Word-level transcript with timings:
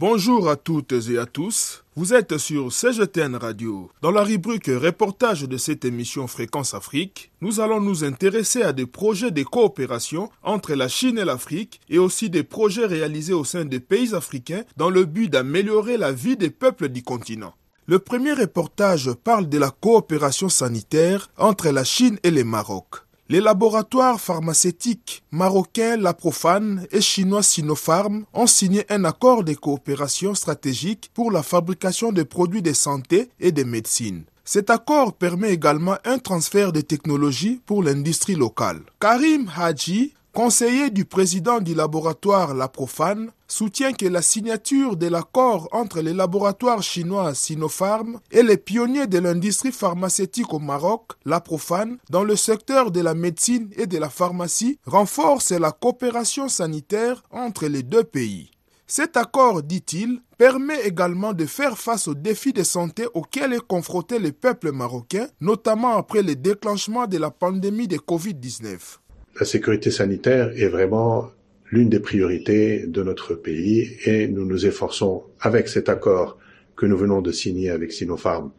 Bonjour 0.00 0.48
à 0.48 0.54
toutes 0.54 0.92
et 1.10 1.18
à 1.18 1.26
tous. 1.26 1.82
Vous 1.96 2.14
êtes 2.14 2.38
sur 2.38 2.72
CGTN 2.72 3.34
Radio. 3.34 3.90
Dans 4.00 4.12
la 4.12 4.22
rubrique 4.22 4.68
reportage 4.68 5.42
de 5.42 5.56
cette 5.56 5.84
émission 5.84 6.28
Fréquence 6.28 6.72
Afrique, 6.72 7.32
nous 7.40 7.58
allons 7.58 7.80
nous 7.80 8.04
intéresser 8.04 8.62
à 8.62 8.72
des 8.72 8.86
projets 8.86 9.32
de 9.32 9.42
coopération 9.42 10.30
entre 10.44 10.74
la 10.74 10.86
Chine 10.86 11.18
et 11.18 11.24
l'Afrique 11.24 11.80
et 11.88 11.98
aussi 11.98 12.30
des 12.30 12.44
projets 12.44 12.86
réalisés 12.86 13.32
au 13.32 13.42
sein 13.42 13.64
des 13.64 13.80
pays 13.80 14.14
africains 14.14 14.62
dans 14.76 14.88
le 14.88 15.04
but 15.04 15.28
d'améliorer 15.28 15.96
la 15.96 16.12
vie 16.12 16.36
des 16.36 16.50
peuples 16.50 16.90
du 16.90 17.02
continent. 17.02 17.54
Le 17.86 17.98
premier 17.98 18.34
reportage 18.34 19.10
parle 19.24 19.48
de 19.48 19.58
la 19.58 19.70
coopération 19.70 20.48
sanitaire 20.48 21.28
entre 21.36 21.70
la 21.70 21.82
Chine 21.82 22.20
et 22.22 22.30
le 22.30 22.44
Maroc. 22.44 23.07
Les 23.30 23.42
laboratoires 23.42 24.18
pharmaceutiques 24.18 25.22
marocains 25.32 25.98
La 25.98 26.14
Profane 26.14 26.86
et 26.90 27.02
chinois 27.02 27.42
Sinopharm 27.42 28.24
ont 28.32 28.46
signé 28.46 28.86
un 28.88 29.04
accord 29.04 29.44
de 29.44 29.52
coopération 29.52 30.34
stratégique 30.34 31.10
pour 31.12 31.30
la 31.30 31.42
fabrication 31.42 32.10
de 32.10 32.22
produits 32.22 32.62
de 32.62 32.72
santé 32.72 33.28
et 33.38 33.52
de 33.52 33.64
médecine. 33.64 34.24
Cet 34.46 34.70
accord 34.70 35.12
permet 35.12 35.52
également 35.52 35.98
un 36.06 36.16
transfert 36.16 36.72
de 36.72 36.80
technologies 36.80 37.60
pour 37.66 37.82
l'industrie 37.82 38.34
locale. 38.34 38.80
Karim 38.98 39.50
Haji, 39.54 40.14
conseiller 40.32 40.88
du 40.88 41.04
président 41.04 41.60
du 41.60 41.74
laboratoire 41.74 42.54
La 42.54 42.68
Profane, 42.68 43.30
soutient 43.48 43.92
que 43.92 44.06
la 44.06 44.22
signature 44.22 44.96
de 44.96 45.08
l'accord 45.08 45.68
entre 45.72 46.00
les 46.00 46.12
laboratoires 46.12 46.82
chinois 46.82 47.34
Sinopharm 47.34 48.20
et 48.30 48.42
les 48.42 48.56
pionniers 48.56 49.06
de 49.06 49.18
l'industrie 49.18 49.72
pharmaceutique 49.72 50.52
au 50.52 50.58
Maroc, 50.58 51.12
La 51.24 51.40
Profane, 51.40 51.98
dans 52.10 52.24
le 52.24 52.36
secteur 52.36 52.90
de 52.90 53.00
la 53.00 53.14
médecine 53.14 53.70
et 53.76 53.86
de 53.86 53.98
la 53.98 54.10
pharmacie, 54.10 54.78
renforce 54.86 55.50
la 55.52 55.72
coopération 55.72 56.48
sanitaire 56.48 57.22
entre 57.30 57.66
les 57.66 57.82
deux 57.82 58.04
pays. 58.04 58.50
Cet 58.86 59.16
accord, 59.16 59.62
dit-il, 59.62 60.22
permet 60.38 60.80
également 60.86 61.32
de 61.34 61.44
faire 61.44 61.76
face 61.76 62.08
aux 62.08 62.14
défis 62.14 62.52
de 62.52 62.62
santé 62.62 63.06
auxquels 63.12 63.52
est 63.52 63.66
confronté 63.66 64.18
le 64.18 64.32
peuple 64.32 64.72
marocain, 64.72 65.26
notamment 65.40 65.96
après 65.96 66.22
le 66.22 66.36
déclenchement 66.36 67.06
de 67.06 67.18
la 67.18 67.30
pandémie 67.30 67.88
de 67.88 67.96
Covid-19 67.96 68.98
la 69.38 69.46
sécurité 69.46 69.90
sanitaire 69.90 70.50
est 70.56 70.68
vraiment 70.68 71.30
l'une 71.70 71.88
des 71.88 72.00
priorités 72.00 72.86
de 72.86 73.02
notre 73.02 73.34
pays 73.34 73.90
et 74.04 74.28
nous 74.28 74.44
nous 74.44 74.66
efforçons 74.66 75.24
avec 75.40 75.68
cet 75.68 75.88
accord 75.88 76.38
que 76.76 76.86
nous 76.86 76.96
venons 76.96 77.20
de 77.20 77.32
signer 77.32 77.70
avec 77.70 77.92
Sinopharm 77.92 78.50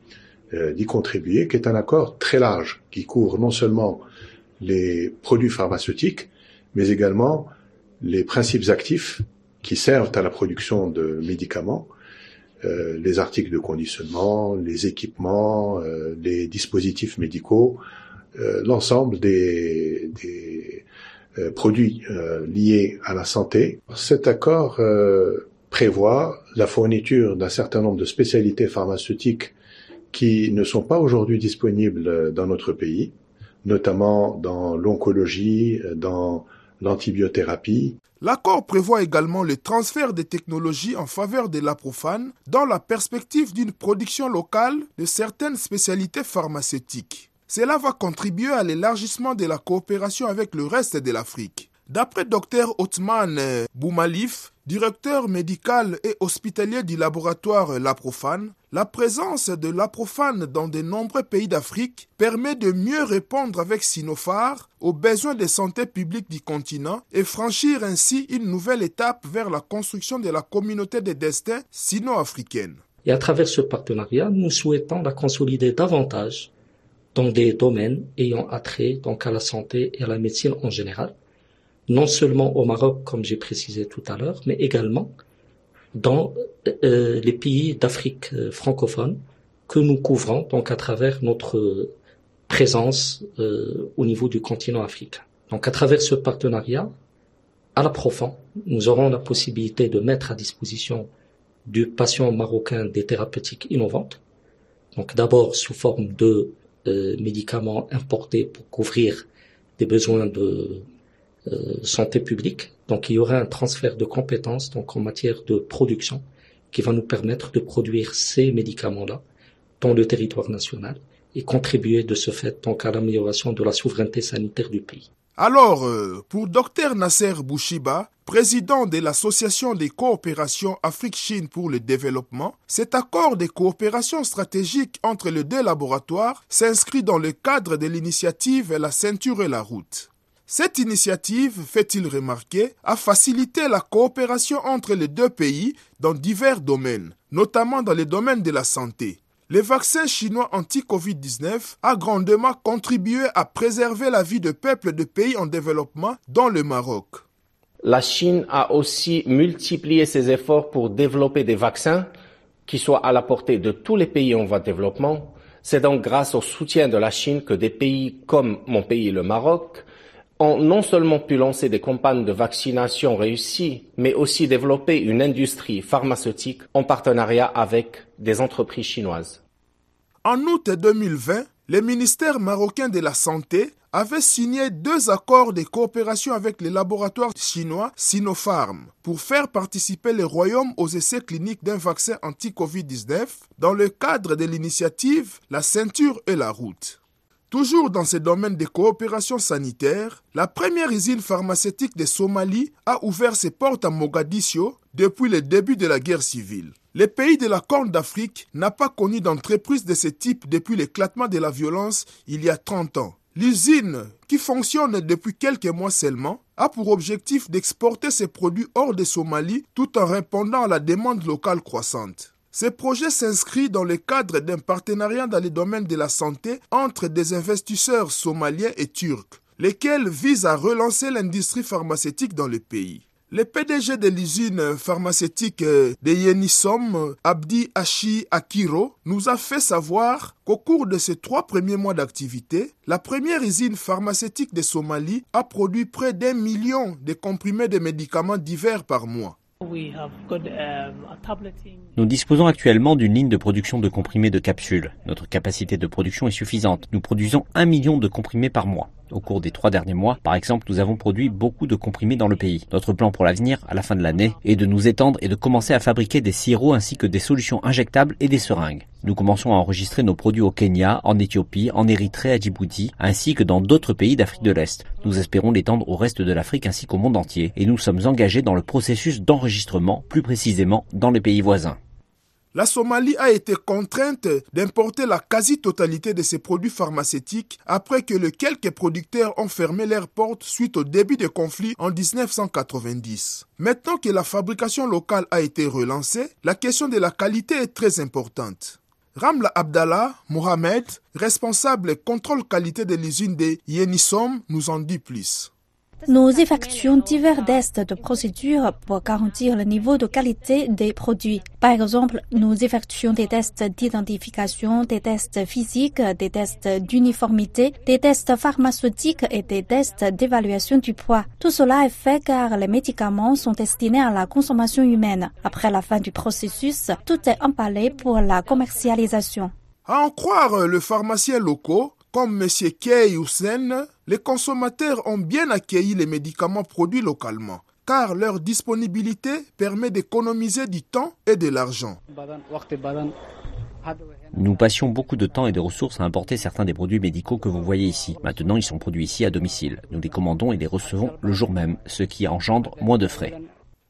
euh, 0.53 0.73
d'y 0.73 0.85
contribuer, 0.85 1.47
qui 1.47 1.55
est 1.55 1.67
un 1.67 1.75
accord 1.75 2.17
très 2.17 2.39
large 2.39 2.81
qui 2.91 3.05
couvre 3.05 3.37
non 3.37 3.51
seulement 3.51 4.01
les 4.61 5.09
produits 5.21 5.49
pharmaceutiques, 5.49 6.29
mais 6.75 6.89
également 6.89 7.47
les 8.01 8.23
principes 8.23 8.69
actifs 8.69 9.21
qui 9.61 9.75
servent 9.75 10.11
à 10.15 10.21
la 10.21 10.29
production 10.29 10.89
de 10.89 11.19
médicaments, 11.23 11.87
euh, 12.65 12.97
les 12.97 13.19
articles 13.19 13.51
de 13.51 13.57
conditionnement, 13.57 14.55
les 14.55 14.85
équipements, 14.85 15.79
euh, 15.79 16.15
les 16.21 16.47
dispositifs 16.47 17.17
médicaux, 17.17 17.77
l'ensemble 18.63 19.19
des, 19.19 20.11
produits 21.55 22.01
euh, 22.09 22.45
liés 22.47 22.99
à 23.03 23.13
la 23.13 23.25
santé. 23.25 23.79
Cet 23.95 24.27
accord 24.27 24.79
prévoit 25.69 26.43
la 26.55 26.67
fourniture 26.67 27.35
d'un 27.35 27.49
certain 27.49 27.81
nombre 27.81 27.97
de 27.97 28.05
spécialités 28.05 28.67
pharmaceutiques 28.67 29.53
qui 30.11 30.51
ne 30.51 30.63
sont 30.63 30.81
pas 30.81 30.99
aujourd'hui 30.99 31.37
disponibles 31.37 32.33
dans 32.33 32.47
notre 32.47 32.73
pays, 32.73 33.11
notamment 33.65 34.35
dans 34.35 34.75
l'oncologie, 34.75 35.79
dans 35.95 36.45
l'antibiothérapie. 36.81 37.97
L'accord 38.21 38.65
prévoit 38.65 39.01
également 39.01 39.43
le 39.43 39.55
transfert 39.55 40.13
des 40.13 40.25
technologies 40.25 40.97
en 40.97 41.05
faveur 41.05 41.47
de 41.47 41.59
l'aprofane 41.59 42.33
dans 42.47 42.65
la 42.65 42.79
perspective 42.79 43.53
d'une 43.53 43.71
production 43.71 44.27
locale 44.27 44.75
de 44.97 45.05
certaines 45.05 45.55
spécialités 45.55 46.25
pharmaceutiques. 46.25 47.28
Cela 47.51 47.79
va 47.79 47.93
contribuer 47.93 48.51
à 48.51 48.61
l'élargissement 48.61 49.33
de 49.33 49.45
la 49.45 49.57
coopération 49.57 50.27
avec 50.27 50.53
le 50.53 50.67
reste 50.67 50.97
de 50.97 51.11
l'Afrique. 51.11 51.71
D'après 51.87 52.23
Dr 52.23 52.75
Othman 52.77 53.39
Boumalif, 53.73 54.53
directeur 54.67 55.27
médical 55.27 55.97
et 56.03 56.15
hospitalier 56.19 56.83
du 56.83 56.95
laboratoire 56.95 57.79
Laprofane, 57.79 58.53
la 58.71 58.85
présence 58.85 59.49
de 59.49 59.67
Laprofane 59.67 60.45
dans 60.45 60.67
de 60.67 60.83
nombreux 60.83 61.23
pays 61.23 61.47
d'Afrique 61.47 62.07
permet 62.19 62.53
de 62.53 62.71
mieux 62.71 63.03
répondre 63.03 63.59
avec 63.59 63.81
Sinophar 63.81 64.69
aux 64.79 64.93
besoins 64.93 65.33
de 65.33 65.47
santé 65.47 65.87
publique 65.87 66.29
du 66.29 66.41
continent 66.41 67.01
et 67.11 67.23
franchir 67.23 67.83
ainsi 67.83 68.27
une 68.29 68.45
nouvelle 68.45 68.83
étape 68.83 69.25
vers 69.25 69.49
la 69.49 69.61
construction 69.61 70.19
de 70.19 70.29
la 70.29 70.43
communauté 70.43 71.01
des 71.01 71.15
destins 71.15 71.61
sino-africaine. 71.71 72.75
Et 73.07 73.11
à 73.11 73.17
travers 73.17 73.47
ce 73.47 73.61
partenariat, 73.61 74.29
nous 74.29 74.51
souhaitons 74.51 75.01
la 75.01 75.13
consolider 75.13 75.71
davantage 75.71 76.51
dans 77.15 77.29
des 77.29 77.53
domaines 77.53 78.03
ayant 78.17 78.47
attrait 78.49 78.93
donc 78.93 79.25
à 79.25 79.31
la 79.31 79.39
santé 79.39 79.91
et 79.95 80.03
à 80.03 80.07
la 80.07 80.17
médecine 80.17 80.55
en 80.63 80.69
général, 80.69 81.13
non 81.87 82.07
seulement 82.07 82.55
au 82.55 82.65
Maroc 82.65 83.03
comme 83.03 83.25
j'ai 83.25 83.37
précisé 83.37 83.85
tout 83.87 84.03
à 84.07 84.17
l'heure, 84.17 84.41
mais 84.45 84.55
également 84.55 85.11
dans 85.95 86.33
euh, 86.83 87.19
les 87.21 87.33
pays 87.33 87.75
d'Afrique 87.75 88.31
euh, 88.33 88.51
francophone 88.51 89.17
que 89.67 89.79
nous 89.79 89.97
couvrons 89.97 90.47
donc 90.49 90.71
à 90.71 90.75
travers 90.75 91.23
notre 91.23 91.89
présence 92.47 93.23
euh, 93.39 93.91
au 93.97 94.05
niveau 94.05 94.29
du 94.29 94.41
continent 94.41 94.83
africain. 94.83 95.21
Donc 95.49 95.67
à 95.67 95.71
travers 95.71 96.01
ce 96.01 96.15
partenariat, 96.15 96.89
à 97.75 97.83
la 97.83 97.89
profond, 97.89 98.35
nous 98.65 98.89
aurons 98.89 99.09
la 99.09 99.19
possibilité 99.19 99.89
de 99.89 99.99
mettre 99.99 100.31
à 100.31 100.35
disposition 100.35 101.07
du 101.65 101.87
patient 101.87 102.31
marocain 102.31 102.85
des 102.85 103.05
thérapeutiques 103.05 103.67
innovantes. 103.69 104.19
Donc 104.97 105.15
d'abord 105.15 105.55
sous 105.55 105.73
forme 105.73 106.07
de 106.13 106.51
médicaments 106.85 107.87
importés 107.91 108.45
pour 108.45 108.67
couvrir 108.69 109.27
des 109.79 109.85
besoins 109.85 110.25
de 110.25 110.81
euh, 111.47 111.73
santé 111.83 112.19
publique. 112.19 112.73
Donc 112.87 113.09
il 113.09 113.13
y 113.13 113.17
aura 113.17 113.37
un 113.39 113.45
transfert 113.45 113.95
de 113.95 114.05
compétences 114.05 114.69
donc 114.69 114.95
en 114.95 114.99
matière 114.99 115.41
de 115.43 115.55
production 115.57 116.21
qui 116.71 116.81
va 116.81 116.91
nous 116.91 117.01
permettre 117.01 117.51
de 117.51 117.59
produire 117.59 118.13
ces 118.13 118.51
médicaments-là 118.51 119.21
dans 119.81 119.93
le 119.93 120.05
territoire 120.05 120.49
national 120.49 120.95
et 121.35 121.43
contribuer 121.43 122.03
de 122.03 122.13
ce 122.13 122.31
fait 122.31 122.63
donc 122.63 122.85
à 122.85 122.91
l'amélioration 122.91 123.53
de 123.53 123.63
la 123.63 123.71
souveraineté 123.71 124.21
sanitaire 124.21 124.69
du 124.69 124.81
pays. 124.81 125.09
Alors, 125.41 125.87
euh, 125.87 126.21
pour 126.27 126.49
Dr 126.49 126.95
Nasser 126.95 127.31
Bouchiba, 127.41 128.11
président 128.25 128.85
de 128.85 128.97
l'Association 128.97 129.73
des 129.73 129.87
coopérations 129.87 130.77
Afrique-Chine 130.83 131.47
pour 131.47 131.69
le 131.69 131.79
développement, 131.79 132.55
cet 132.67 132.93
accord 132.93 133.37
de 133.37 133.45
coopération 133.45 134.25
stratégique 134.25 134.99
entre 135.01 135.29
les 135.29 135.45
deux 135.45 135.63
laboratoires 135.63 136.43
s'inscrit 136.49 137.03
dans 137.03 137.17
le 137.17 137.31
cadre 137.31 137.77
de 137.77 137.87
l'initiative 137.87 138.75
La 138.75 138.91
ceinture 138.91 139.41
et 139.41 139.47
la 139.47 139.61
route. 139.61 140.09
Cette 140.45 140.77
initiative, 140.77 141.63
fait-il 141.65 142.05
remarquer, 142.05 142.73
a 142.83 142.97
facilité 142.97 143.69
la 143.69 143.79
coopération 143.79 144.59
entre 144.65 144.93
les 144.93 145.07
deux 145.07 145.29
pays 145.29 145.73
dans 146.01 146.13
divers 146.13 146.59
domaines, 146.59 147.15
notamment 147.31 147.81
dans 147.81 147.93
les 147.93 148.05
domaines 148.05 148.43
de 148.43 148.51
la 148.51 148.65
santé. 148.65 149.21
Le 149.51 149.61
vaccin 149.61 150.05
chinois 150.05 150.47
anti-Covid-19 150.51 151.77
a 151.81 151.95
grandement 151.95 152.53
contribué 152.53 153.25
à 153.33 153.45
préserver 153.45 154.11
la 154.11 154.21
vie 154.21 154.39
de 154.39 154.51
peuples 154.51 154.93
de 154.93 155.03
pays 155.03 155.35
en 155.37 155.47
développement, 155.47 156.17
dont 156.27 156.49
le 156.49 156.61
Maroc. 156.61 157.07
La 157.81 157.99
Chine 157.99 158.45
a 158.47 158.71
aussi 158.71 159.23
multiplié 159.25 160.05
ses 160.05 160.29
efforts 160.29 160.69
pour 160.69 160.91
développer 160.91 161.43
des 161.43 161.55
vaccins 161.55 162.05
qui 162.67 162.77
soient 162.77 163.03
à 163.03 163.11
la 163.11 163.23
portée 163.23 163.57
de 163.57 163.71
tous 163.71 163.95
les 163.95 164.05
pays 164.05 164.35
en 164.35 164.45
voie 164.45 164.59
de 164.59 164.65
développement. 164.65 165.33
C'est 165.63 165.81
donc 165.81 166.03
grâce 166.03 166.35
au 166.35 166.41
soutien 166.41 166.87
de 166.87 166.97
la 166.97 167.09
Chine 167.09 167.41
que 167.41 167.55
des 167.55 167.71
pays 167.71 168.19
comme 168.27 168.59
mon 168.67 168.83
pays, 168.83 169.09
le 169.09 169.23
Maroc, 169.23 169.83
ont 170.39 170.57
non 170.57 170.81
seulement 170.81 171.19
pu 171.19 171.35
lancer 171.35 171.67
des 171.69 171.81
campagnes 171.81 172.25
de 172.25 172.31
vaccination 172.31 173.15
réussies, 173.17 173.87
mais 173.97 174.13
aussi 174.13 174.47
développer 174.47 174.97
une 174.97 175.21
industrie 175.21 175.81
pharmaceutique 175.81 176.61
en 176.73 176.83
partenariat 176.83 177.45
avec 177.45 177.97
des 178.17 178.39
entreprises 178.39 178.85
chinoises. 178.85 179.43
En 180.23 180.39
août 180.41 180.69
2020, 180.69 181.45
le 181.67 181.81
ministère 181.81 182.39
marocain 182.39 182.89
de 182.89 182.99
la 182.99 183.13
Santé 183.13 183.73
avait 183.91 184.21
signé 184.21 184.69
deux 184.69 185.09
accords 185.09 185.53
de 185.53 185.63
coopération 185.63 186.33
avec 186.33 186.61
les 186.61 186.69
laboratoires 186.69 187.33
chinois 187.35 187.91
Sinopharm 187.95 188.87
pour 189.01 189.19
faire 189.19 189.47
participer 189.47 190.13
le 190.13 190.25
royaume 190.25 190.73
aux 190.77 190.87
essais 190.87 191.21
cliniques 191.21 191.63
d'un 191.63 191.77
vaccin 191.77 192.17
anti-Covid-19 192.21 193.27
dans 193.57 193.73
le 193.73 193.89
cadre 193.89 194.35
de 194.35 194.45
l'initiative 194.45 195.39
La 195.49 195.61
ceinture 195.61 196.21
et 196.27 196.35
la 196.35 196.51
route. 196.51 196.98
Toujours 197.49 197.89
dans 197.89 198.05
ce 198.05 198.17
domaine 198.17 198.57
de 198.57 198.65
coopération 198.65 199.39
sanitaire, 199.39 200.23
la 200.35 200.45
première 200.45 200.91
usine 200.91 201.19
pharmaceutique 201.19 201.97
de 201.97 202.05
Somalie 202.05 202.71
a 202.85 203.03
ouvert 203.03 203.35
ses 203.35 203.49
portes 203.49 203.85
à 203.85 203.89
Mogadiscio 203.89 204.77
depuis 204.93 205.29
le 205.29 205.41
début 205.41 205.75
de 205.75 205.87
la 205.87 205.99
guerre 205.99 206.21
civile. 206.21 206.73
Le 206.93 207.07
pays 207.07 207.37
de 207.39 207.47
la 207.47 207.59
Corne 207.59 207.89
d'Afrique 207.89 208.47
n'a 208.53 208.69
pas 208.69 208.89
connu 208.89 209.19
d'entreprise 209.19 209.83
de 209.83 209.95
ce 209.95 210.07
type 210.09 210.47
depuis 210.47 210.75
l'éclatement 210.75 211.27
de 211.27 211.39
la 211.39 211.49
violence 211.49 212.05
il 212.27 212.43
y 212.43 212.51
a 212.51 212.57
30 212.57 212.97
ans. 212.97 213.15
L'usine, 213.35 214.05
qui 214.27 214.37
fonctionne 214.37 214.99
depuis 214.99 215.33
quelques 215.33 215.65
mois 215.65 215.91
seulement, 215.91 216.43
a 216.55 216.69
pour 216.69 216.89
objectif 216.89 217.49
d'exporter 217.49 218.11
ses 218.11 218.27
produits 218.27 218.67
hors 218.75 218.93
de 218.93 219.03
Somalie 219.03 219.63
tout 219.73 219.97
en 219.97 220.05
répondant 220.05 220.63
à 220.63 220.67
la 220.67 220.79
demande 220.79 221.25
locale 221.25 221.61
croissante. 221.61 222.35
Ce 222.51 222.65
projet 222.65 223.11
s'inscrit 223.11 223.69
dans 223.69 223.83
le 223.83 223.97
cadre 223.97 224.39
d'un 224.39 224.57
partenariat 224.57 225.27
dans 225.27 225.39
le 225.39 225.51
domaine 225.51 225.83
de 225.83 225.95
la 225.95 226.09
santé 226.09 226.59
entre 226.71 227.07
des 227.07 227.33
investisseurs 227.33 228.11
somaliens 228.11 228.71
et 228.75 228.87
turcs, 228.87 229.41
lesquels 229.59 230.09
visent 230.09 230.47
à 230.47 230.55
relancer 230.55 231.11
l'industrie 231.11 231.61
pharmaceutique 231.61 232.33
dans 232.33 232.47
le 232.47 232.59
pays. 232.59 233.05
Le 233.31 233.45
PDG 233.45 233.97
de 233.97 234.07
l'usine 234.07 234.75
pharmaceutique 234.75 235.63
de 235.63 235.95
Yenisom, 236.03 237.13
Abdi 237.23 237.69
Ashi 237.75 238.25
Akiro, 238.31 238.95
nous 239.05 239.29
a 239.29 239.37
fait 239.37 239.59
savoir 239.59 240.35
qu'au 240.43 240.57
cours 240.57 240.87
de 240.87 240.97
ces 240.97 241.17
trois 241.17 241.45
premiers 241.45 241.77
mois 241.77 241.93
d'activité, 241.93 242.73
la 242.87 242.97
première 242.97 243.43
usine 243.43 243.75
pharmaceutique 243.75 244.55
de 244.55 244.63
Somalie 244.63 245.23
a 245.33 245.43
produit 245.43 245.85
près 245.85 246.13
d'un 246.13 246.33
million 246.33 246.97
de 246.99 247.13
comprimés 247.13 247.67
de 247.67 247.77
médicaments 247.77 248.37
divers 248.37 248.83
par 248.83 249.05
mois. 249.05 249.37
Nous 251.97 252.05
disposons 252.05 252.47
actuellement 252.47 252.95
d'une 252.95 253.13
ligne 253.13 253.27
de 253.27 253.35
production 253.35 253.77
de 253.77 253.89
comprimés 253.89 254.29
de 254.29 254.39
capsules. 254.39 254.93
Notre 255.05 255.27
capacité 255.27 255.75
de 255.75 255.85
production 255.85 256.29
est 256.29 256.31
suffisante. 256.31 256.87
Nous 256.93 257.01
produisons 257.01 257.43
un 257.55 257.65
million 257.65 257.97
de 257.97 258.07
comprimés 258.07 258.49
par 258.49 258.67
mois. 258.67 258.89
Au 259.11 259.19
cours 259.19 259.41
des 259.41 259.51
trois 259.51 259.71
derniers 259.71 259.93
mois, 259.93 260.17
par 260.23 260.35
exemple, 260.35 260.67
nous 260.69 260.79
avons 260.79 260.95
produit 260.95 261.29
beaucoup 261.29 261.67
de 261.67 261.75
comprimés 261.75 262.15
dans 262.15 262.27
le 262.27 262.35
pays. 262.35 262.65
Notre 262.71 262.93
plan 262.93 263.11
pour 263.11 263.25
l'avenir, 263.25 263.59
à 263.67 263.73
la 263.73 263.81
fin 263.81 263.95
de 263.95 264.03
l'année, 264.03 264.33
est 264.45 264.55
de 264.55 264.65
nous 264.65 264.87
étendre 264.87 265.17
et 265.21 265.27
de 265.27 265.35
commencer 265.35 265.73
à 265.73 265.79
fabriquer 265.79 266.21
des 266.21 266.31
sirops 266.31 266.75
ainsi 266.75 266.97
que 266.97 267.07
des 267.07 267.19
solutions 267.19 267.63
injectables 267.63 268.15
et 268.19 268.27
des 268.27 268.39
seringues. 268.39 268.85
Nous 269.03 269.15
commençons 269.15 269.53
à 269.53 269.55
enregistrer 269.55 270.03
nos 270.03 270.13
produits 270.13 270.41
au 270.41 270.51
Kenya, 270.51 270.99
en 271.03 271.17
Éthiopie, 271.17 271.71
en 271.73 271.87
Érythrée, 271.87 272.33
à 272.33 272.39
Djibouti, 272.39 272.91
ainsi 272.99 273.33
que 273.33 273.43
dans 273.43 273.61
d'autres 273.61 273.93
pays 273.93 274.15
d'Afrique 274.15 274.43
de 274.43 274.51
l'Est. 274.51 274.85
Nous 275.05 275.17
espérons 275.17 275.51
l'étendre 275.51 275.87
au 275.87 275.95
reste 275.95 276.21
de 276.21 276.33
l'Afrique 276.33 276.67
ainsi 276.67 276.85
qu'au 276.85 276.97
monde 276.97 277.17
entier, 277.17 277.53
et 277.55 277.65
nous 277.65 277.77
sommes 277.77 278.05
engagés 278.05 278.41
dans 278.41 278.55
le 278.55 278.61
processus 278.61 279.21
d'enregistrement, 279.21 280.03
plus 280.09 280.21
précisément 280.21 280.85
dans 280.93 281.11
les 281.11 281.21
pays 281.21 281.41
voisins 281.41 281.77
la 282.55 282.65
Somalie 282.65 283.15
a 283.17 283.31
été 283.31 283.53
contrainte 283.53 284.27
d'importer 284.53 285.05
la 285.05 285.19
quasi-totalité 285.19 286.13
de 286.13 286.23
ses 286.23 286.39
produits 286.39 286.71
pharmaceutiques 286.71 287.59
après 287.65 288.01
que 288.01 288.29
quelques 288.29 288.71
producteurs 288.71 289.37
ont 289.37 289.47
fermé 289.47 289.85
leurs 289.85 290.07
portes 290.07 290.43
suite 290.43 290.75
au 290.77 290.83
début 290.83 291.15
des 291.17 291.29
conflits 291.29 291.75
en 291.77 291.91
1990. 291.91 293.45
Maintenant 293.59 293.97
que 293.97 294.09
la 294.09 294.23
fabrication 294.23 294.87
locale 294.87 295.27
a 295.29 295.41
été 295.41 295.67
relancée, 295.67 296.29
la 296.43 296.55
question 296.55 296.87
de 296.87 296.97
la 296.97 297.11
qualité 297.11 297.55
est 297.55 297.73
très 297.73 297.99
importante. 297.99 298.79
Ramla 299.15 299.51
Abdallah 299.53 300.15
Mohamed, 300.29 300.85
responsable 301.13 301.97
contrôle 301.97 302.43
qualité 302.45 302.85
de 302.85 302.95
l'usine 302.95 303.35
de 303.35 303.57
Yenisom, 303.67 304.41
nous 304.49 304.69
en 304.69 304.79
dit 304.79 304.99
plus. 304.99 305.51
Nous 306.07 306.39
effectuons 306.39 306.97
divers 306.97 307.43
tests 307.43 307.81
de 307.81 307.93
procédure 307.93 308.73
pour 308.85 309.03
garantir 309.03 309.57
le 309.57 309.63
niveau 309.63 309.97
de 309.97 310.05
qualité 310.05 310.67
des 310.69 310.93
produits. 310.93 311.41
Par 311.59 311.71
exemple, 311.71 312.21
nous 312.31 312.63
effectuons 312.63 313.11
des 313.11 313.27
tests 313.27 313.63
d'identification, 313.63 314.85
des 314.85 315.01
tests 315.01 315.45
physiques, 315.45 316.01
des 316.01 316.29
tests 316.29 316.67
d'uniformité, 316.67 317.73
des 317.85 317.99
tests 317.99 318.35
pharmaceutiques 318.37 319.25
et 319.29 319.41
des 319.41 319.61
tests 319.61 320.05
d'évaluation 320.05 320.77
du 320.77 320.93
poids. 320.93 321.25
Tout 321.37 321.51
cela 321.51 321.85
est 321.85 321.89
fait 321.89 322.23
car 322.23 322.57
les 322.57 322.67
médicaments 322.67 323.35
sont 323.35 323.51
destinés 323.51 324.01
à 324.01 324.09
la 324.09 324.25
consommation 324.25 324.83
humaine. 324.83 325.31
Après 325.43 325.69
la 325.69 325.81
fin 325.81 325.99
du 325.99 326.11
processus, 326.11 326.91
tout 327.05 327.29
est 327.29 327.41
emballé 327.43 327.89
pour 327.89 328.21
la 328.21 328.41
commercialisation. 328.41 329.51
À 329.85 330.05
en 330.05 330.11
croire 330.11 330.67
le 330.67 330.79
pharmacien 330.79 331.39
locaux, 331.39 331.93
comme 332.11 332.41
M. 332.41 332.47
Kei 332.79 333.15
Hussein, 333.15 333.85
les 334.07 334.17
consommateurs 334.17 335.05
ont 335.05 335.17
bien 335.17 335.49
accueilli 335.51 335.95
les 335.95 336.05
médicaments 336.05 336.63
produits 336.63 337.01
localement, 337.01 337.61
car 337.85 338.15
leur 338.15 338.39
disponibilité 338.39 339.31
permet 339.57 339.91
d'économiser 339.91 340.67
du 340.67 340.81
temps 340.81 341.13
et 341.25 341.35
de 341.35 341.49
l'argent. 341.49 341.99
Nous 344.33 344.55
passions 344.55 344.89
beaucoup 344.89 345.15
de 345.15 345.25
temps 345.25 345.47
et 345.47 345.51
de 345.51 345.59
ressources 345.59 345.99
à 345.99 346.03
importer 346.03 346.37
certains 346.37 346.65
des 346.65 346.73
produits 346.73 346.99
médicaux 346.99 347.37
que 347.37 347.49
vous 347.49 347.63
voyez 347.63 347.85
ici. 347.85 348.15
Maintenant, 348.23 348.57
ils 348.57 348.63
sont 348.63 348.77
produits 348.77 349.05
ici 349.05 349.25
à 349.25 349.29
domicile. 349.29 349.81
Nous 349.91 350.01
les 350.01 350.09
commandons 350.09 350.51
et 350.51 350.57
les 350.57 350.67
recevons 350.67 351.11
le 351.21 351.31
jour 351.31 351.51
même, 351.51 351.77
ce 351.85 352.03
qui 352.03 352.27
engendre 352.27 352.75
moins 352.81 352.97
de 352.97 353.07
frais. 353.07 353.33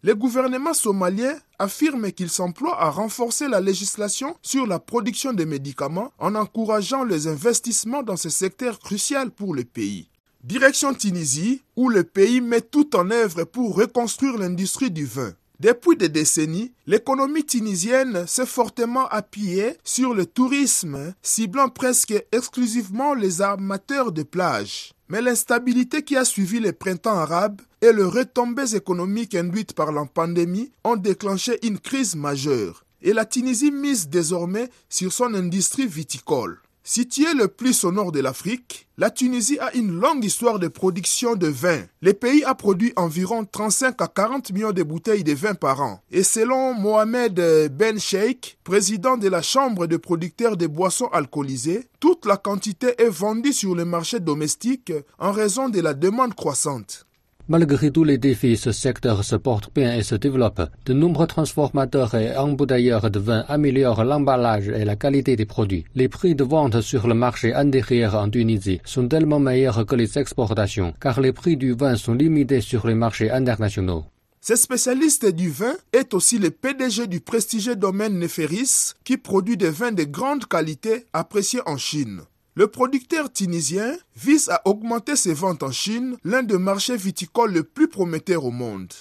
Le 0.02 0.16
gouvernement 0.16 0.74
somalien 0.74 1.36
affirme 1.58 2.14
qu'il 2.14 2.30
s'emploie 2.30 2.82
à 2.82 2.90
renforcer 2.90 3.50
la 3.50 3.60
législation 3.60 4.38
sur 4.42 4.66
la 4.66 4.80
production 4.80 5.34
des 5.34 5.46
médicaments 5.46 6.14
en 6.20 6.36
encourageant 6.36 7.04
les 7.04 7.28
investissements 7.28 8.02
dans 8.02 8.16
ce 8.16 8.30
secteur 8.30 8.80
crucial 8.80 9.30
pour 9.30 9.54
le 9.54 9.66
pays. 9.66 10.10
Direction 10.42 10.94
Tunisie, 10.94 11.64
où 11.76 11.90
le 11.90 12.06
pays 12.06 12.40
met 12.40 12.62
tout 12.62 12.96
en 12.96 13.12
œuvre 13.12 13.44
pour 13.44 13.76
reconstruire 13.76 14.38
l'industrie 14.38 14.90
du 14.90 15.06
vin. 15.06 15.34
Depuis 15.60 15.98
des 15.98 16.08
décennies, 16.08 16.72
l'économie 16.88 17.46
tunisienne 17.46 18.26
s'est 18.26 18.46
fortement 18.46 19.06
appuyée 19.10 19.76
sur 19.84 20.14
le 20.14 20.26
tourisme, 20.26 21.14
ciblant 21.22 21.68
presque 21.68 22.14
exclusivement 22.32 23.14
les 23.14 23.42
amateurs 23.42 24.14
de 24.14 24.24
plage. 24.24 24.94
Mais 25.10 25.22
l'instabilité 25.24 26.04
qui 26.04 26.16
a 26.16 26.24
suivi 26.24 26.60
le 26.60 26.72
printemps 26.72 27.18
arabe 27.18 27.62
et 27.82 27.92
les 27.92 28.04
retombées 28.04 28.76
économiques 28.76 29.34
induites 29.34 29.74
par 29.74 29.92
la 29.92 30.06
pandémie 30.06 30.72
ont 30.84 30.98
déclenché 30.98 31.58
une 31.66 31.80
crise 31.80 32.16
majeure. 32.16 32.86
Et 33.02 33.14
la 33.14 33.26
Tunisie 33.26 33.72
mise 33.72 34.08
désormais 34.08 34.70
sur 34.88 35.12
son 35.12 35.34
industrie 35.34 35.88
viticole. 35.88 36.60
Située 36.92 37.36
le 37.36 37.48
plus 37.48 37.84
au 37.84 37.92
nord 37.92 38.12
de 38.12 38.20
l'Afrique, 38.20 38.88
la 38.98 39.12
Tunisie 39.12 39.60
a 39.60 39.72
une 39.76 39.92
longue 39.92 40.26
histoire 40.26 40.58
de 40.58 40.68
production 40.68 41.36
de 41.36 41.46
vin. 41.46 41.84
Le 42.02 42.14
pays 42.14 42.44
a 42.44 42.56
produit 42.56 42.94
environ 42.96 43.46
35 43.46 44.02
à 44.02 44.08
40 44.08 44.52
millions 44.54 44.72
de 44.72 44.82
bouteilles 44.82 45.24
de 45.24 45.36
vin 45.36 45.54
par 45.54 45.82
an. 45.82 46.02
Et 46.10 46.24
selon 46.24 46.74
Mohamed 46.74 47.40
Ben 47.78 48.00
Sheikh, 48.00 48.58
président 48.64 49.18
de 49.18 49.28
la 49.28 49.44
Chambre 49.44 49.86
de 49.86 49.98
producteurs 49.98 50.58
de 50.58 50.66
boissons 50.66 51.10
alcoolisées, 51.14 51.88
toute 52.00 52.26
la 52.26 52.38
quantité 52.38 52.96
est 52.98 53.10
vendue 53.10 53.54
sur 53.54 53.76
le 53.76 53.86
marché 53.86 54.20
domestique 54.20 54.92
en 55.20 55.32
raison 55.32 55.70
de 55.70 55.82
la 55.82 55.94
demande 55.94 56.34
croissante. 56.34 57.06
Malgré 57.52 57.90
tous 57.90 58.04
les 58.04 58.20
défis, 58.20 58.58
ce 58.58 58.72
secteur 58.72 59.24
se 59.24 59.36
porte 59.36 59.74
bien 59.74 59.96
et 59.96 60.04
se 60.04 60.14
développe. 60.14 60.62
De 60.86 60.94
nombreux 60.94 61.26
transformateurs 61.26 62.14
et 62.14 62.38
embouteilleurs 62.38 63.10
de 63.10 63.18
vin 63.18 63.44
améliorent 63.48 64.04
l'emballage 64.04 64.68
et 64.68 64.86
la 64.86 64.96
qualité 64.96 65.36
des 65.36 65.48
produits. 65.48 65.84
Les 65.96 66.10
prix 66.10 66.36
de 66.36 66.44
vente 66.44 66.82
sur 66.82 67.08
le 67.08 67.16
marché 67.16 67.56
intérieur 67.56 68.14
en 68.14 68.30
Tunisie 68.30 68.82
sont 68.86 69.08
tellement 69.08 69.40
meilleurs 69.40 69.84
que 69.88 69.96
les 69.96 70.20
exportations, 70.20 70.94
car 71.02 71.20
les 71.22 71.34
prix 71.34 71.58
du 71.58 71.74
vin 71.74 71.96
sont 71.96 72.14
limités 72.14 72.62
sur 72.62 72.86
les 72.86 72.94
marchés 72.94 73.32
internationaux. 73.32 74.06
Ce 74.42 74.56
spécialiste 74.56 75.26
du 75.26 75.50
vin 75.50 75.74
est 75.92 76.14
aussi 76.14 76.38
le 76.38 76.52
PDG 76.52 77.08
du 77.08 77.20
prestigieux 77.20 77.76
domaine 77.76 78.20
Neferis 78.20 78.94
qui 79.04 79.18
produit 79.18 79.58
des 79.58 79.72
vins 79.72 79.92
de 79.92 80.04
grande 80.04 80.46
qualité 80.46 81.08
appréciés 81.14 81.62
en 81.66 81.78
Chine. 81.78 82.22
Le 82.60 82.68
producteur 82.68 83.32
tunisien 83.32 83.94
vise 84.18 84.50
à 84.50 84.60
augmenter 84.68 85.16
ses 85.16 85.34
ventes 85.34 85.64
en 85.64 85.72
Chine, 85.72 86.18
l'un 86.26 86.44
des 86.44 86.58
marchés 86.58 86.98
viticoles 86.98 87.54
les 87.54 87.64
plus 87.64 87.88
prometteurs 87.88 88.44
au 88.44 88.52
monde. 88.52 88.92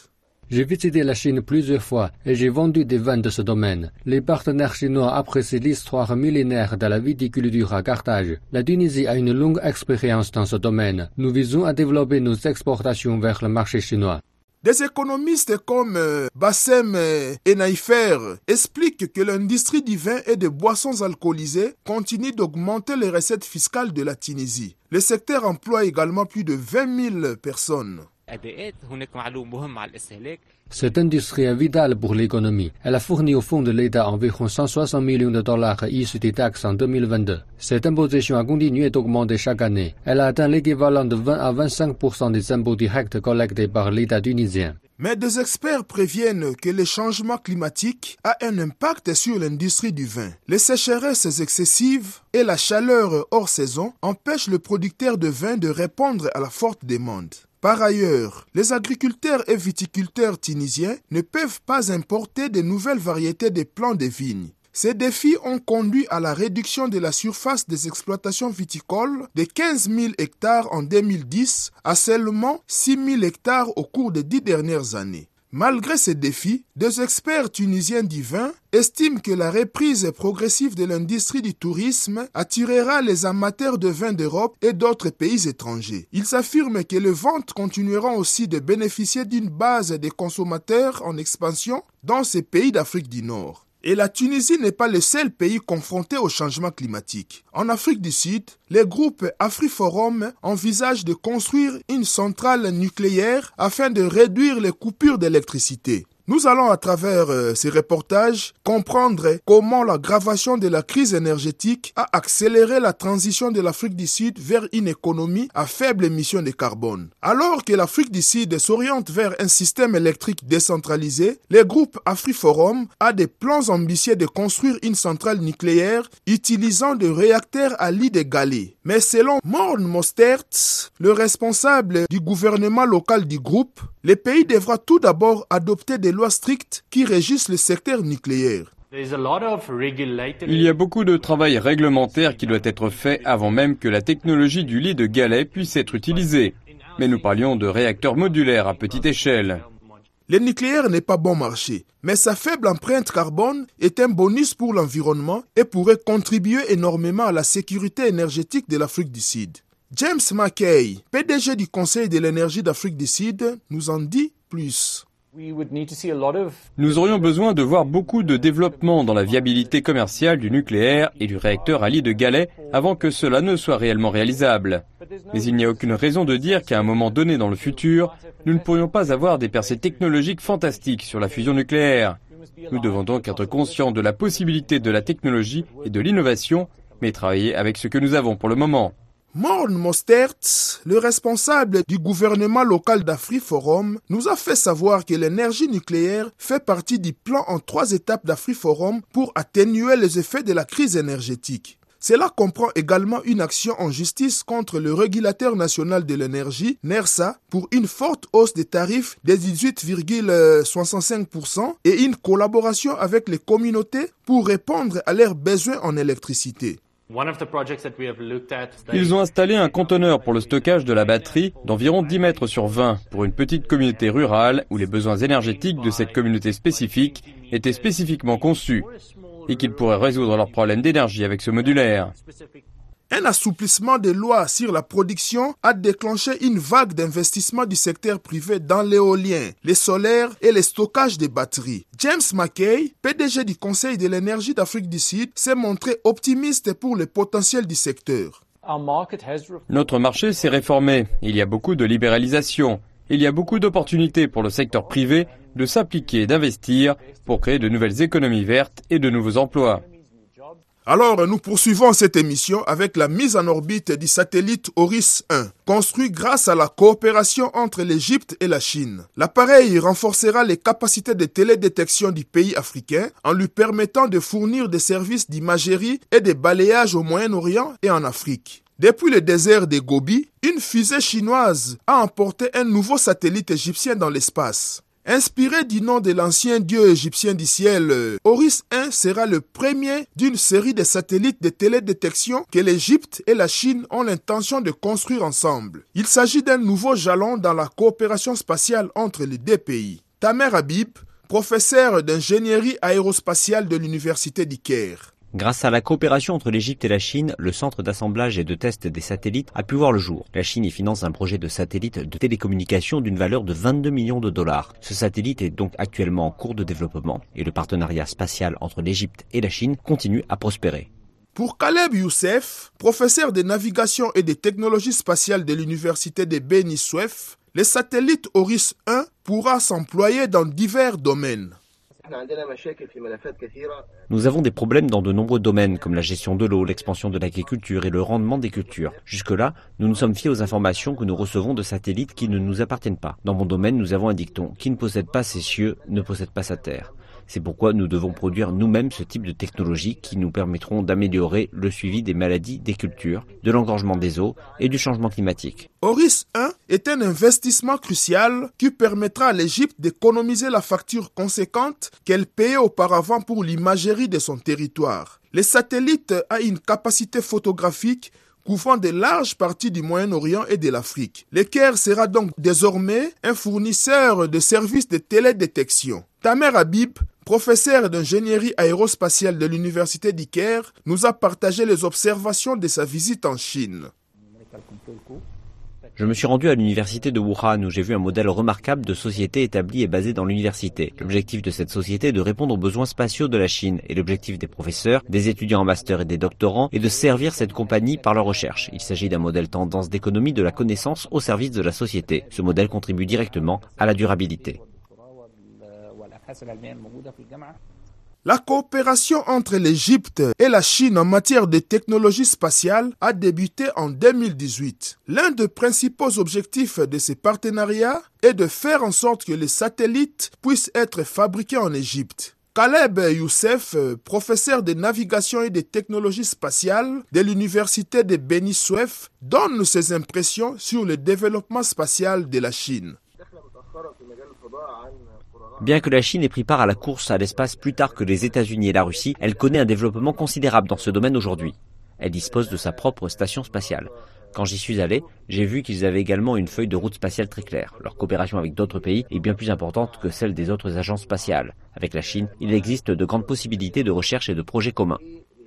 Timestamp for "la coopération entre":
266.54-267.82, 305.70-306.50, 408.24-409.56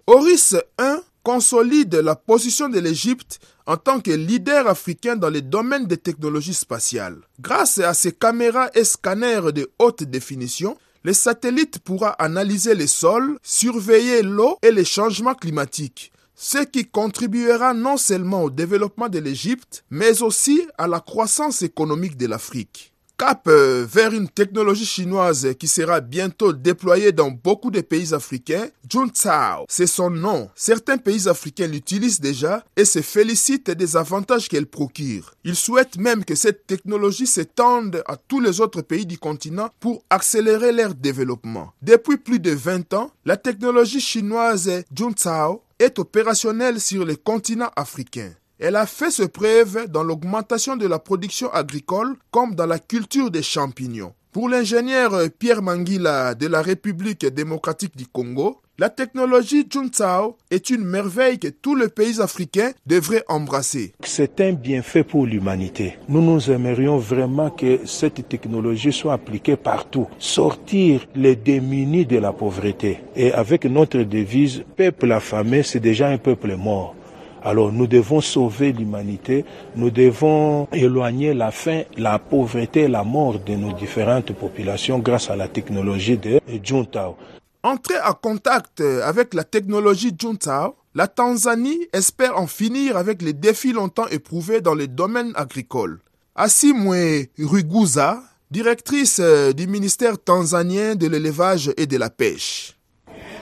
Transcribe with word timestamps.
Oris 0.08 0.58
1 0.78 0.91
consolide 1.24 1.96
la 1.96 2.16
position 2.16 2.70
de 2.70 2.80
l'Égypte 2.80 3.40
en 3.66 3.78
tant 3.78 4.00
que 4.00 4.12
leader 4.12 4.68
africain 4.68 5.16
dans 5.16 5.30
les 5.30 5.42
domaines 5.42 5.86
des 5.86 5.98
technologies 5.98 6.54
spatiales. 6.54 7.22
Grâce 7.40 7.78
à 7.80 7.94
ses 7.94 8.12
caméras 8.12 8.70
et 8.74 8.84
scanners 8.84 9.52
de 9.54 9.70
haute 9.80 10.04
définition, 10.04 10.78
les 11.04 11.14
satellites 11.14 11.80
pourra 11.80 12.10
analyser 12.12 12.76
les 12.76 12.88
sols, 12.88 13.38
surveiller 13.42 14.22
l'eau 14.22 14.58
et 14.62 14.72
les 14.72 14.86
changements 14.86 15.34
climatiques, 15.34 16.12
ce 16.36 16.60
qui 16.60 16.86
contribuera 16.86 17.74
non 17.74 17.98
seulement 17.98 18.44
au 18.44 18.50
développement 18.50 19.10
de 19.10 19.20
l'Égypte, 19.20 19.84
mais 19.90 20.22
aussi 20.22 20.62
à 20.78 20.88
la 20.88 21.00
croissance 21.00 21.62
économique 21.62 22.18
de 22.18 22.28
l'Afrique 22.28 22.91
cap 23.22 23.48
vers 23.48 24.14
une 24.14 24.30
technologie 24.30 24.84
chinoise 24.84 25.50
qui 25.60 25.68
sera 25.68 26.02
bientôt 26.02 26.54
déployée 26.54 27.12
dans 27.12 27.30
beaucoup 27.30 27.70
de 27.70 27.82
pays 27.82 28.16
africains, 28.16 28.68
Juntao, 28.90 29.66
c'est 29.70 29.86
son 29.86 30.10
nom. 30.10 30.50
Certains 30.56 30.98
pays 30.98 31.30
africains 31.30 31.68
l'utilisent 31.68 32.20
déjà 32.20 32.66
et 32.76 32.84
se 32.84 33.04
félicitent 33.04 33.70
des 33.70 33.96
avantages 33.96 34.50
qu'elle 34.50 34.66
procure. 34.66 35.36
Ils 35.44 35.56
souhaitent 35.56 36.00
même 36.00 36.26
que 36.26 36.34
cette 36.34 36.66
technologie 36.66 37.28
s'étende 37.28 38.02
à 38.08 38.18
tous 38.18 38.40
les 38.40 38.60
autres 38.60 38.82
pays 38.82 39.06
du 39.06 39.20
continent 39.20 39.70
pour 39.80 40.04
accélérer 40.10 40.72
leur 40.72 40.96
développement. 40.96 41.74
Depuis 41.84 42.18
plus 42.18 42.40
de 42.40 42.50
20 42.50 42.92
ans, 42.96 43.12
la 43.26 43.38
technologie 43.38 44.02
chinoise 44.02 44.84
Juntao 44.96 45.62
est 45.78 46.00
opérationnelle 46.00 46.82
sur 46.82 47.06
le 47.06 47.16
continent 47.16 47.70
africain. 47.76 48.32
Elle 48.64 48.76
a 48.76 48.86
fait 48.86 49.10
ses 49.10 49.28
preuves 49.28 49.88
dans 49.90 50.04
l'augmentation 50.04 50.76
de 50.76 50.86
la 50.86 51.00
production 51.00 51.52
agricole 51.52 52.16
comme 52.30 52.54
dans 52.54 52.68
la 52.68 52.78
culture 52.78 53.32
des 53.32 53.42
champignons. 53.42 54.14
Pour 54.32 54.50
l'ingénieur 54.50 55.14
Pierre 55.40 55.64
Manguila 55.64 56.36
de 56.36 56.46
la 56.46 56.62
République 56.62 57.26
démocratique 57.26 57.98
du 57.98 58.06
Congo, 58.06 58.62
la 58.78 58.90
technologie 58.90 59.68
Juntao 59.68 60.38
est 60.52 60.70
une 60.70 60.86
merveille 60.86 61.40
que 61.40 61.48
tous 61.48 61.76
les 61.76 61.88
pays 61.88 62.22
africains 62.22 62.72
devraient 62.86 63.24
embrasser. 63.28 63.94
C'est 64.04 64.40
un 64.42 64.54
bienfait 64.54 65.04
pour 65.04 65.26
l'humanité. 65.26 65.98
Nous 66.08 66.22
nous 66.22 66.52
aimerions 66.52 66.98
vraiment 66.98 67.50
que 67.50 67.80
cette 67.86 68.30
technologie 68.30 68.94
soit 68.94 69.14
appliquée 69.14 69.56
partout. 69.56 70.08
Sortir 70.20 71.08
les 71.16 71.36
démunis 71.36 72.06
de 72.06 72.18
la 72.18 72.32
pauvreté. 72.32 73.00
Et 73.16 73.34
avec 73.34 73.66
notre 73.66 74.00
devise, 74.04 74.64
peuple 74.78 75.12
affamé, 75.12 75.64
c'est 75.64 75.80
déjà 75.80 76.10
un 76.10 76.20
peuple 76.20 76.56
mort. 76.56 76.96
Alors 77.44 77.72
nous 77.72 77.88
devons 77.88 78.22
sauver 78.22 78.72
l'humanité, 78.72 79.46
nous 79.76 79.90
devons 79.90 80.68
éloigner 80.72 81.34
la 81.34 81.50
faim, 81.50 81.82
la 81.98 82.20
pauvreté, 82.20 82.88
la 82.88 83.04
mort 83.04 83.40
de 83.40 83.56
nos 83.56 83.74
différentes 83.74 84.32
populations 84.34 85.00
grâce 85.00 85.30
à 85.32 85.36
la 85.36 85.48
technologie 85.48 86.18
de 86.18 86.40
Juntao. 86.64 87.16
Entrer 87.64 87.96
en 88.08 88.14
contact 88.14 88.82
avec 88.82 89.34
la 89.34 89.44
technologie 89.44 90.12
Juntao, 90.18 90.76
la 90.94 91.08
Tanzanie 91.08 91.88
espère 91.94 92.38
en 92.38 92.46
finir 92.48 92.96
avec 92.96 93.22
les 93.24 93.34
défis 93.34 93.72
longtemps 93.72 94.08
éprouvés 94.08 94.62
dans 94.62 94.76
les 94.76 94.88
domaines 94.88 95.32
agricoles. 95.36 96.00
Asimwe 96.36 97.26
Ruguza, 97.40 98.22
directrice 98.52 99.20
du 99.56 99.66
ministère 99.68 100.20
tanzanien 100.20 100.96
de 100.96 101.08
l'élevage 101.08 101.72
et 101.78 101.88
de 101.88 101.98
la 101.98 102.10
pêche. 102.10 102.76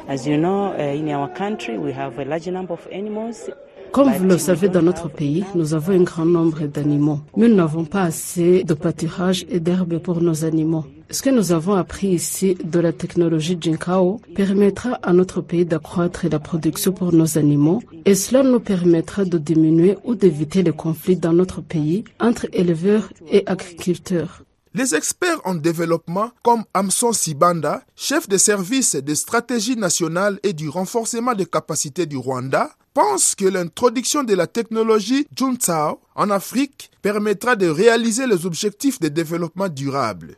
As 0.07 0.25
you 0.25 0.37
know, 0.37 0.73
uh, 0.73 0.95
in 0.95 1.07
our 1.09 1.27
country 1.33 1.77
we 1.77 1.91
have 1.93 2.17
a 2.17 2.25
large 2.25 2.47
number 2.47 2.73
of 2.73 2.87
animals. 2.91 3.49
Comme 3.91 4.11
vous 4.13 4.25
le 4.25 4.37
savez, 4.37 4.69
dans 4.69 4.83
notre 4.83 5.09
pays, 5.09 5.43
nous 5.55 5.73
avons 5.73 5.93
un 5.93 6.03
grand 6.03 6.25
nombre 6.25 6.67
d'animaux, 6.67 7.19
mais 7.35 7.47
nous 7.47 7.55
n'avons 7.55 7.85
pas 7.85 8.03
assez 8.03 8.63
de 8.63 8.73
pâturage 8.75 9.45
et 9.49 9.59
d'herbes 9.59 9.97
pour 9.97 10.21
nos 10.21 10.45
animaux. 10.45 10.85
Ce 11.09 11.23
que 11.23 11.31
nous 11.31 11.51
avons 11.51 11.73
appris 11.73 12.09
ici 12.09 12.55
de 12.63 12.79
la 12.79 12.93
technologie 12.93 13.57
Jinkao 13.59 14.21
permettra 14.35 14.91
à 15.01 15.11
notre 15.11 15.41
pays 15.41 15.65
d'accroître 15.65 16.27
la 16.29 16.37
production 16.37 16.91
pour 16.91 17.11
nos 17.13 17.39
animaux 17.39 17.81
et 18.05 18.13
cela 18.13 18.43
nous 18.43 18.59
permettra 18.59 19.25
de 19.25 19.39
diminuer 19.39 19.97
ou 20.03 20.13
d'éviter 20.13 20.61
les 20.61 20.71
conflits 20.71 21.17
dans 21.17 21.33
notre 21.33 21.61
pays 21.61 22.03
entre 22.19 22.45
éleveurs 22.53 23.09
et 23.31 23.41
agriculteurs. 23.47 24.43
Les 24.75 24.93
experts 24.93 25.41
en 25.45 25.55
développement 25.55 26.29
comme 26.43 26.63
Amson 26.75 27.11
Sibanda, 27.11 27.81
chef 27.95 28.29
de 28.29 28.37
service 28.37 28.95
de 28.95 29.15
stratégie 29.15 29.75
nationale 29.75 30.39
et 30.43 30.53
du 30.53 30.69
renforcement 30.69 31.33
des 31.33 31.47
capacités 31.47 32.05
du 32.05 32.17
Rwanda, 32.17 32.69
pensent 32.93 33.33
que 33.33 33.45
l'introduction 33.45 34.23
de 34.23 34.35
la 34.35 34.45
technologie 34.45 35.25
Juntao 35.35 35.99
en 36.13 36.29
Afrique 36.29 36.91
permettra 37.01 37.55
de 37.55 37.67
réaliser 37.67 38.27
les 38.27 38.45
objectifs 38.45 38.99
de 38.99 39.07
développement 39.07 39.69
durable. 39.69 40.35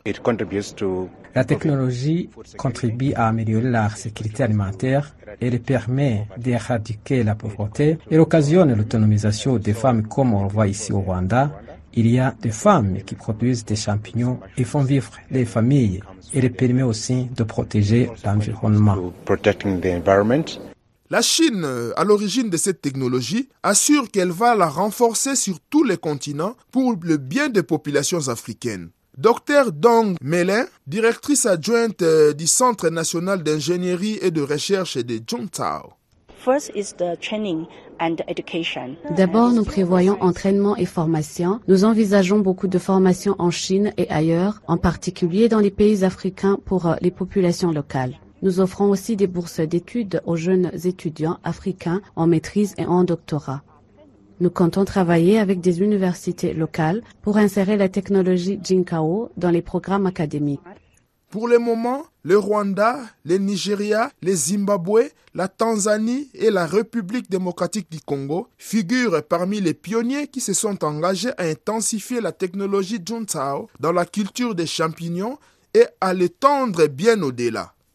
La 1.34 1.44
technologie 1.44 2.30
contribue 2.56 3.12
à 3.12 3.28
améliorer 3.28 3.68
la 3.68 3.90
sécurité 3.90 4.44
alimentaire. 4.44 5.14
Elle 5.40 5.60
permet 5.60 6.26
d'éradiquer 6.38 7.22
la 7.22 7.34
pauvreté. 7.34 7.98
Elle 8.10 8.20
occasionne 8.20 8.74
l'autonomisation 8.74 9.56
des 9.56 9.74
femmes 9.74 10.06
comme 10.08 10.32
on 10.32 10.44
le 10.44 10.48
voit 10.48 10.68
ici 10.68 10.90
au 10.92 11.00
Rwanda. 11.00 11.50
Il 11.94 12.10
y 12.10 12.18
a 12.18 12.34
des 12.40 12.50
femmes 12.50 13.02
qui 13.04 13.14
produisent 13.14 13.64
des 13.64 13.76
champignons 13.76 14.40
et 14.56 14.64
font 14.64 14.82
vivre 14.82 15.12
les 15.30 15.44
familles. 15.44 16.02
Elle 16.34 16.50
permet 16.52 16.82
aussi 16.82 17.28
de 17.36 17.42
protéger 17.42 18.10
l'environnement. 18.24 19.12
La 21.10 21.20
Chine, 21.20 21.66
à 21.96 22.04
l'origine 22.04 22.48
de 22.48 22.56
cette 22.56 22.80
technologie, 22.80 23.50
assure 23.62 24.10
qu'elle 24.10 24.30
va 24.30 24.54
la 24.54 24.68
renforcer 24.68 25.36
sur 25.36 25.60
tous 25.68 25.84
les 25.84 25.98
continents 25.98 26.56
pour 26.70 26.96
le 27.02 27.18
bien 27.18 27.50
des 27.50 27.62
populations 27.62 28.28
africaines. 28.28 28.88
Dr 29.18 29.72
Dong 29.72 30.16
Melin, 30.22 30.64
directrice 30.86 31.44
adjointe 31.44 32.02
du 32.02 32.46
Centre 32.46 32.88
national 32.88 33.42
d'ingénierie 33.42 34.18
et 34.22 34.30
de 34.30 34.40
recherche 34.40 34.96
de 34.96 35.20
Juntao. 35.26 35.92
D'abord, 39.16 39.52
nous 39.52 39.64
prévoyons 39.64 40.16
entraînement 40.20 40.76
et 40.76 40.86
formation. 40.86 41.60
Nous 41.68 41.84
envisageons 41.84 42.40
beaucoup 42.40 42.68
de 42.68 42.78
formations 42.78 43.36
en 43.38 43.50
Chine 43.50 43.92
et 43.96 44.08
ailleurs, 44.10 44.60
en 44.66 44.76
particulier 44.76 45.48
dans 45.48 45.60
les 45.60 45.70
pays 45.70 46.04
africains 46.04 46.58
pour 46.64 46.96
les 47.00 47.10
populations 47.10 47.70
locales. 47.70 48.14
Nous 48.42 48.58
offrons 48.58 48.90
aussi 48.90 49.14
des 49.14 49.28
bourses 49.28 49.60
d'études 49.60 50.20
aux 50.26 50.36
jeunes 50.36 50.72
étudiants 50.84 51.38
africains 51.44 52.00
en 52.16 52.26
maîtrise 52.26 52.74
et 52.76 52.86
en 52.86 53.04
doctorat. 53.04 53.62
Nous 54.40 54.50
comptons 54.50 54.84
travailler 54.84 55.38
avec 55.38 55.60
des 55.60 55.80
universités 55.80 56.52
locales 56.52 57.02
pour 57.22 57.36
insérer 57.36 57.76
la 57.76 57.88
technologie 57.88 58.58
Jinkao 58.60 59.30
dans 59.36 59.50
les 59.50 59.62
programmes 59.62 60.06
académiques. 60.06 60.60
Pour 61.32 61.48
le 61.48 61.58
moment, 61.58 62.04
le 62.24 62.36
Rwanda, 62.36 63.00
le 63.24 63.38
Nigeria, 63.38 64.12
le 64.20 64.34
Zimbabwe, 64.34 65.04
la 65.34 65.48
Tanzanie 65.48 66.28
et 66.34 66.50
la 66.50 66.66
République 66.66 67.30
démocratique 67.30 67.90
du 67.90 68.02
Congo 68.02 68.48
figurent 68.58 69.22
parmi 69.22 69.58
les 69.62 69.72
pionniers 69.72 70.26
qui 70.26 70.42
se 70.42 70.52
sont 70.52 70.84
engagés 70.84 71.30
à 71.38 71.44
intensifier 71.44 72.20
la 72.20 72.32
technologie 72.32 73.00
Juntao 73.02 73.70
dans 73.80 73.92
la 73.92 74.04
culture 74.04 74.54
des 74.54 74.66
champignons 74.66 75.38
et 75.72 75.86
à 76.02 76.12
l'étendre 76.12 76.86
bien 76.86 77.22
au-delà. 77.22 77.72